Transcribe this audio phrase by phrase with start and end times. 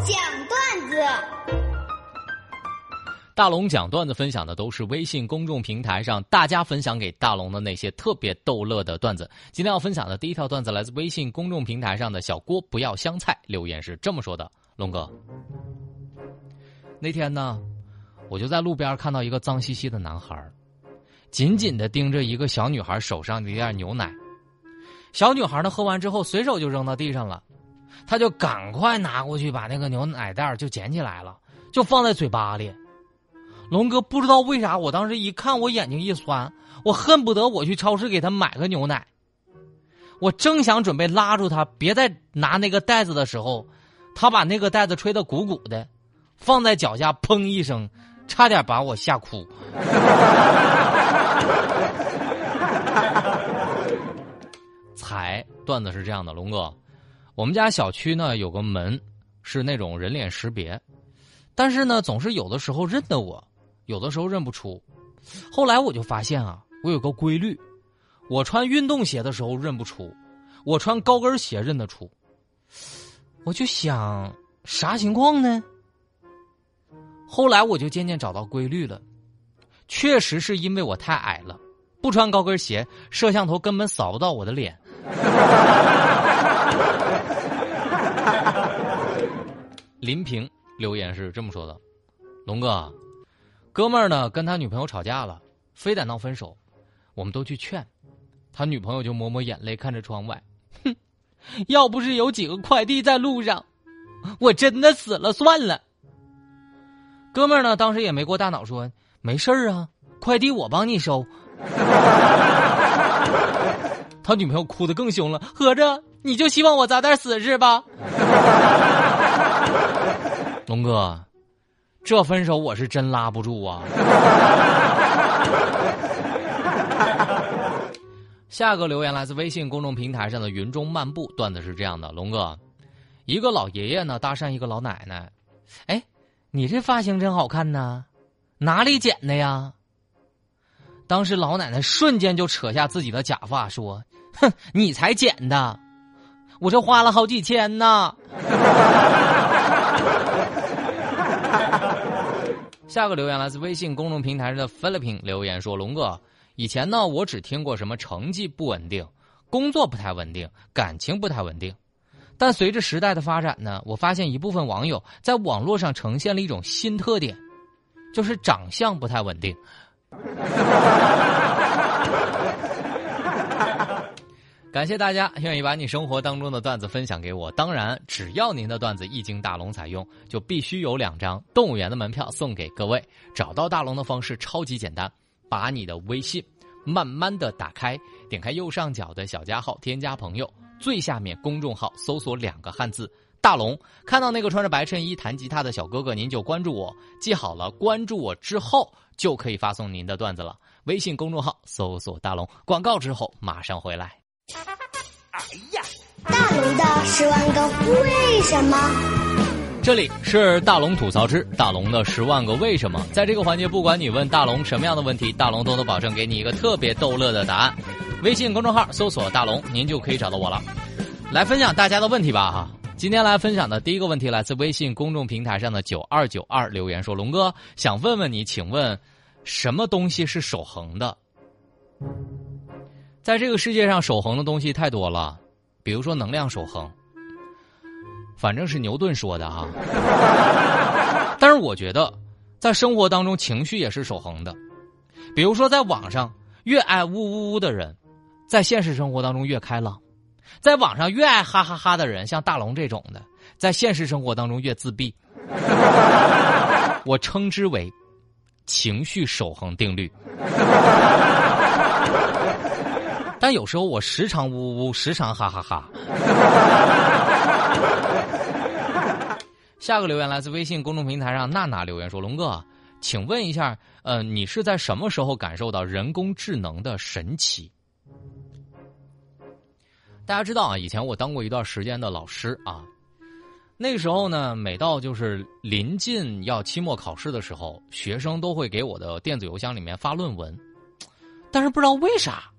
[0.00, 0.16] 讲
[0.48, 0.96] 段子。
[3.34, 9.28] 大龙讲段子分享的都是微信公众平台上大家分享给大龙的那些特别逗乐的段子。
[9.52, 15.08] 今天要分享的第一条段子来自微信公众平台上的小郭不要香菜留言是这么说的：龙哥，
[17.00, 17.60] 那天呢，
[18.28, 20.36] 我就在路边看到一个脏兮兮的男孩，
[21.30, 24.12] 紧紧的盯着一个小女孩手上的一袋牛奶。
[25.12, 27.42] 小女孩呢喝完之后随手就扔到地上了，
[28.06, 31.36] 他就赶快拿过去把那个牛奶袋就捡起来了，
[31.72, 32.72] 就放在嘴巴里。
[33.70, 36.50] 龙哥不知道为啥，我当时一看，我眼睛一酸，
[36.84, 39.06] 我恨不得我去超市给他买个牛奶。
[40.20, 43.66] 我正想准备拉住他，别再拿那个袋子的时候，
[44.14, 45.86] 他把那个袋子吹得鼓鼓的，
[46.36, 47.88] 放在脚下，砰一声，
[48.26, 49.46] 差点把我吓哭。
[54.96, 56.72] 彩段子是这样的，龙哥，
[57.38, 59.00] 我们家小区呢有个门，
[59.42, 60.80] 是那种人脸识别，
[61.54, 63.40] 但是呢总是有的时候认得我。
[63.86, 64.82] 有的时候认不出，
[65.52, 67.56] 后来我就发现啊，我有个规律，
[68.28, 70.12] 我穿运动鞋的时候认不出，
[70.64, 72.10] 我穿高跟鞋认得出。
[73.44, 75.62] 我就想啥情况呢？
[77.28, 79.00] 后来我就渐渐找到规律了，
[79.86, 81.56] 确实是因为我太矮了，
[82.02, 84.76] 不穿高跟鞋，摄像头根本扫不到我的脸。
[90.08, 91.78] 林平留言是这么说的
[92.46, 92.90] ：“龙哥。”
[93.74, 95.38] 哥们儿呢，跟他女朋友吵架了，
[95.74, 96.56] 非得闹分手，
[97.12, 97.86] 我们都去劝，
[98.50, 100.42] 他女朋友就抹抹眼泪，看着窗外，
[100.82, 100.96] 哼，
[101.66, 103.62] 要不是有几个快递在路上，
[104.40, 105.82] 我真的死了算了。
[107.34, 109.86] 哥们儿呢，当时也没过大脑，说没事儿啊，
[110.22, 111.22] 快递我帮你收。
[114.24, 117.84] 他女朋友哭得更凶了，合着你就希望我早点死是吧？
[120.68, 121.18] 龙哥。
[122.04, 123.82] 这分手我是真拉不住啊！
[128.50, 132.56] 下个留言来自微信公众平台上的云中漫步，段子是这样的：龙哥，
[133.24, 135.30] 一个老爷爷呢搭讪一个老奶奶，
[135.86, 136.02] 哎，
[136.50, 138.04] 你这发型真好看呢，
[138.58, 139.72] 哪里剪的呀？
[141.06, 144.04] 当时老奶奶瞬间就扯下自己的假发，说
[144.36, 145.78] ：“哼，你才剪的，
[146.60, 148.14] 我这花了好几千呢。”
[152.98, 156.20] 下个留言来自微信公众平台上的 Philippin 留言说：“龙哥，
[156.56, 159.06] 以前呢我只听过什么成绩不稳定、
[159.48, 161.72] 工作不太稳定、感情不太稳定，
[162.36, 167.38] 但随着时代的发展呢，我发现一部分网友在网络上呈现了一种新特点，
[168.12, 169.56] 就是长相不太稳定。”
[174.70, 177.50] 感谢大家愿意把你生活当中的段子分享给我。
[177.52, 183.02] 当然，只要您的段子一经大龙采用，就必须有两张动物园的门票送给各位。
[183.34, 185.10] 找到大龙的方式超级简单，
[185.48, 186.44] 把你的微信
[186.84, 187.98] 慢慢的打开，
[188.28, 190.48] 点开右上角的小加号，添加朋友，
[190.78, 196.94] 最下面公众号搜索两个汉字“大龙”，看到那个穿着白衬衣弹吉他的小哥哥，您就关注我。
[197.18, 200.58] 记好了，关注我之后就可以发送您的段子了。
[200.84, 204.17] 微信公众号搜索“大龙”，广告之后马上回来。
[206.28, 208.76] 大龙的十万个为什么？
[209.82, 213.04] 这里是大龙吐槽之大龙的十万个为什么。
[213.12, 217.74] 在这个环节，不管你问大龙什么样的问题，大龙都能保证给你一个特别逗乐的答案。
[218.22, 220.62] 微信公众号搜索“大龙”，您就可以找到我了。
[221.32, 222.70] 来分享大家的问题吧哈！
[222.96, 228.98] 今天来分享的第一个问题来自微信公众平台上的九二九二留言说：“龙哥想问问你，请问
[229.44, 231.16] 什么东西是守恒的？”
[233.22, 235.38] 在这个世界上，守恒的东西太多了，
[235.88, 236.86] 比如说能量守恒，
[238.36, 239.66] 反正是牛顿说的哈。
[241.40, 242.12] 但是我觉得，
[242.58, 244.54] 在生活当中，情绪也是守恒的。
[245.34, 246.30] 比如说，在网上
[246.64, 247.96] 越爱呜呜呜的人，
[248.46, 249.94] 在现实生活当中越开朗；
[250.60, 253.22] 在网上越爱哈哈哈的人，像大龙这种的，
[253.56, 255.14] 在现实生活当中越自闭。
[257.06, 257.90] 我称之为
[258.66, 260.12] 情绪守恒定律。
[263.40, 265.88] 但有时候我时常呜呜呜，时常哈哈哈。
[269.78, 272.62] 下个留言来自微信公众平台上娜娜留言说：“龙哥，
[273.00, 277.70] 请问一下，呃，你是在什么时候感受到人工智能的神奇？”
[280.26, 282.84] 大家知道啊，以前我当过一段时间的老师啊，
[283.78, 290.54] 那个时候呢，每到就是临近要期末考试的时候，学生都会给我的电子邮箱里面发论文，
[291.50, 292.50] 但是不知道为啥。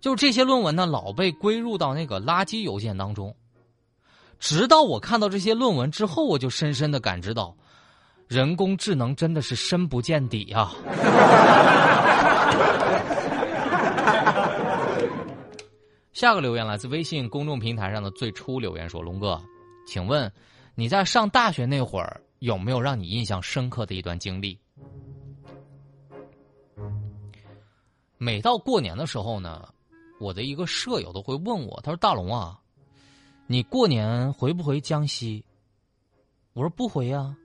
[0.00, 3.34] 就这些论文呢，老被归入到那个垃圾邮件当中。
[4.38, 7.56] 直到我看到这些论文之后，我就深深的感知到，
[8.28, 10.72] 人工智能真的是深不见底啊！
[16.12, 19.40] 下个留言来自微信公众平台上的最初留言说：“龙哥，
[19.86, 20.32] 请问
[20.74, 24.58] 你在上大学那会儿有没有让你印象深刻的一段经历？”
[28.18, 29.68] 每到过年的时候呢，
[30.18, 32.58] 我的一个舍友都会问我，他说：“大龙啊，
[33.46, 35.44] 你过年回不回江西？”
[36.54, 37.36] 我说：“不回呀。”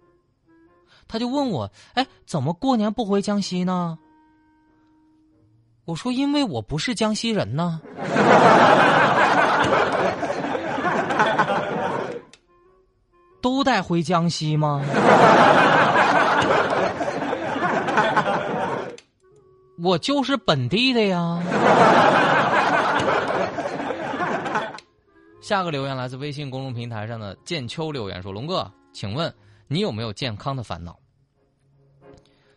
[1.07, 3.99] 他就问我：“哎，怎么过年不回江西呢？”
[5.85, 7.81] 我说：“因为我不是江西人呢。”
[13.41, 14.81] 都带回江西吗？
[19.83, 21.43] 我就是本地的呀。
[25.43, 29.31] 下个留言来自微信公众平台上的剑秋留言说：“龙哥，请问
[29.67, 30.97] 你有没有健康的烦恼？”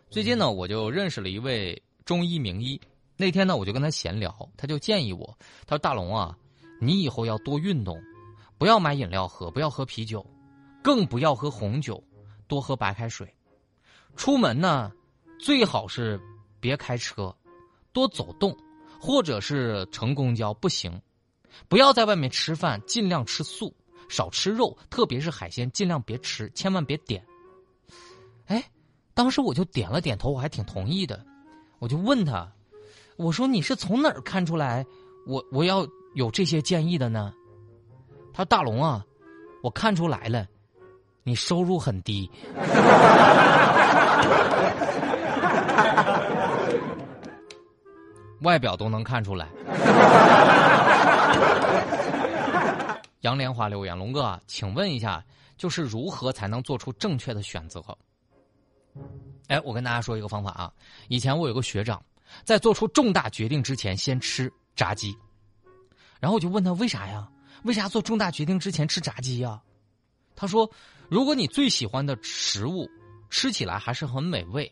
[0.09, 2.81] 最近呢，我就认识了一位中医名医。
[3.17, 5.37] 那天呢，我就跟他闲聊，他就建议我，
[5.67, 6.39] 他说：“大龙啊，
[6.81, 8.01] 你以后要多运动，
[8.57, 10.25] 不要买饮料喝，不要喝啤酒，
[10.81, 12.01] 更不要喝红酒，
[12.47, 13.29] 多喝白开水。
[14.15, 14.93] 出门呢，
[15.41, 16.21] 最好是
[16.61, 17.37] 别开车，
[17.93, 18.57] 多走动，
[19.01, 21.03] 或者是乘公交不行。
[21.69, 23.75] 不要在外面吃饭，尽量吃素，
[24.09, 27.25] 少吃肉，特别是海鲜，尽量别吃，千万别点。”
[28.47, 28.63] 哎，
[29.15, 31.25] 当时我就点了点头，我还挺同意的，
[31.79, 32.49] 我就问他。
[33.17, 34.85] 我说你是从哪儿看出来
[35.27, 37.33] 我我要有这些建议的呢？
[38.33, 39.05] 他说大龙啊，
[39.63, 40.47] 我看出来了，
[41.23, 42.31] 你收入很低，
[48.43, 49.49] 外表都能看出来。
[53.23, 55.25] 杨莲华留言：龙哥，请问一下，
[55.57, 57.83] 就是如何才能做出正确的选择？
[59.49, 60.73] 哎，我跟大家说一个方法啊，
[61.09, 62.03] 以前我有个学长。
[62.45, 65.17] 在做出重大决定之前，先吃炸鸡，
[66.19, 67.31] 然后我就问他为啥呀？
[67.63, 69.63] 为啥做重大决定之前吃炸鸡呀？
[70.35, 70.69] 他说
[71.09, 72.91] ：“如果你最喜欢的食物
[73.31, 74.71] 吃起来还是很美味，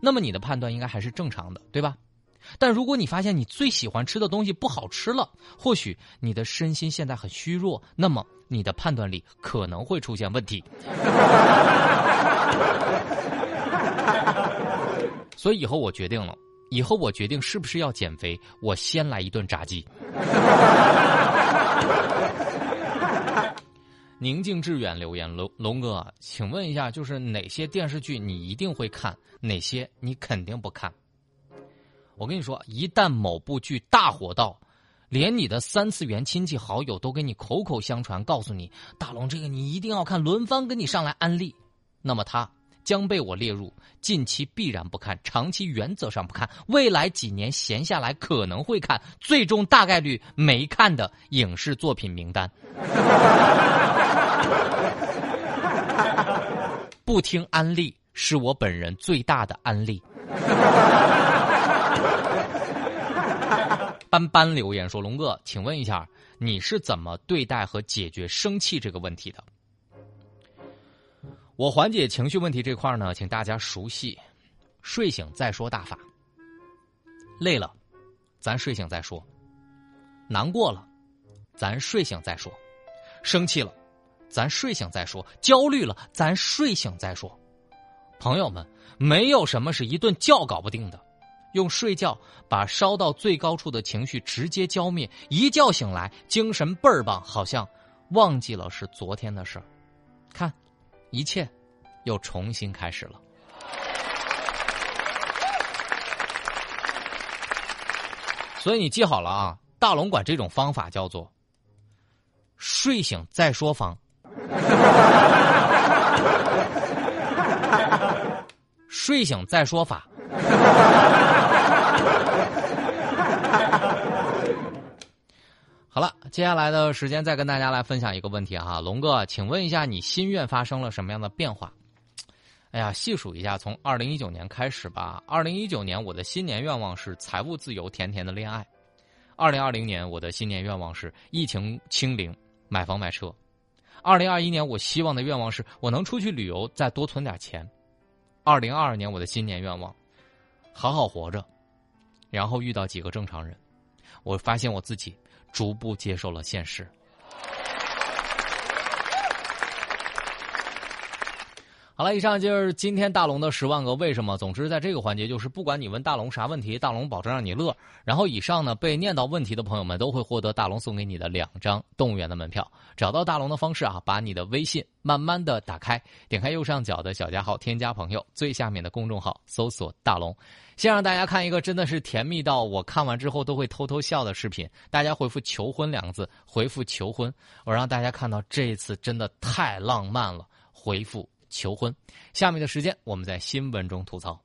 [0.00, 1.94] 那么你的判断应该还是正常的，对吧？
[2.58, 5.28] 但如果你发现你最喜欢吃的东西不好吃了，
[5.58, 10.62] 或许你的身心现在很虚弱，那么你的判断力可能会出现问题。
[15.36, 16.36] 所以以后我决定了。”
[16.70, 19.82] 以后我决定是不是要减肥，我先来一顿炸鸡。
[24.18, 30.92] 宁静致远留言龙龙哥，请问一下，就是哪些电视剧你一定会看，哪些你肯定不看？
[32.18, 34.58] 我跟你说，一旦某部剧大火到，
[35.08, 41.54] 连你的三次元亲戚好友都给你口口相传，告诉你大龙这个你一定要看，轮番跟你上来安利，
[42.02, 42.50] 那么他。
[42.84, 43.70] 将被我列入
[44.00, 52.50] 近期必然不看、长期原则上不看、未来几年闲下来可能会看、最终大概率没看的影视作品名单。
[57.04, 60.02] 不听安利是我本人最大的安利。
[64.18, 66.04] 斑斑留言说：“龙哥，请问一下，
[66.38, 69.44] 你是怎么对待和解决生气这个问题的？”
[71.54, 74.18] 我缓解情绪问题这块呢，请大家熟悉
[74.82, 75.96] “睡醒再说”大法。
[77.38, 77.72] 累了，
[78.40, 79.22] 咱睡醒再说；
[80.28, 80.84] 难过了，
[81.54, 82.50] 咱睡醒再说；
[83.22, 83.72] 生气了，
[84.28, 87.38] 咱睡醒再说；焦虑了，咱睡醒再说。
[88.18, 91.00] 朋友们，没有什么是一顿觉搞不定的，
[91.52, 97.68] 用睡觉把烧到最高处的情绪直接浇灭，一觉醒来精神倍儿棒，好像
[98.10, 99.64] 忘记了是昨天的事儿。
[100.32, 100.52] 看。
[101.10, 101.48] 一切
[102.04, 103.18] 又重新开始了，
[108.58, 109.56] 所以你记好了啊！
[109.78, 111.32] 大龙管这种方法叫做
[112.58, 113.96] “睡醒再说方”，
[118.90, 120.06] 睡醒再说法。
[125.88, 131.72] 好了，接下来的时间再跟大家来分享一个问题哈，龙哥，请问一下，你心愿发生了什么样的变化？
[132.70, 135.20] 哎呀，细数一下，从二零一九年开始吧。
[135.26, 138.64] 二零一九年我的新年愿望是财务自由，甜甜的恋爱。
[139.34, 142.32] 二零二零年我的新年愿望是疫情清零，
[142.68, 143.34] 买房买车。
[144.04, 147.68] 二零二一年我希望的愿望是我能出去旅游，再多存点钱。
[148.44, 149.92] 二零二二年我的新年愿望，
[150.72, 151.44] 好好活着，
[152.30, 153.56] 然后遇到几个正常人。
[154.22, 155.12] 我发现我自己。
[155.52, 156.86] 逐步接受了现实。
[162.00, 164.36] 好了，以上就是今天大龙的十万个为什么。
[164.38, 167.76] 总之，在这个环节，就是不管你问大龙啥问题，大龙保证让你乐。
[168.04, 172.70] 然后，以上呢被念到问题的朋友们都会获得大龙送给你的两张动物园的门票。
[172.96, 180.32] 找到大龙的方式啊，把你的微信慢慢的打开，点开右上角的小加号，添加朋友，最下面的公众号搜索大龙。
[180.76, 184.70] 先让大家看一个真的是甜蜜到我看完之后都会偷偷笑的视频。
[184.88, 187.34] 大家回复“求婚”两个字，回复“求婚”，
[187.66, 190.46] 我让大家看到这一次真的太浪漫了。
[190.72, 191.28] 回复。
[191.48, 191.94] 求婚，
[192.32, 194.40] 下面的时间我们在新闻中吐槽。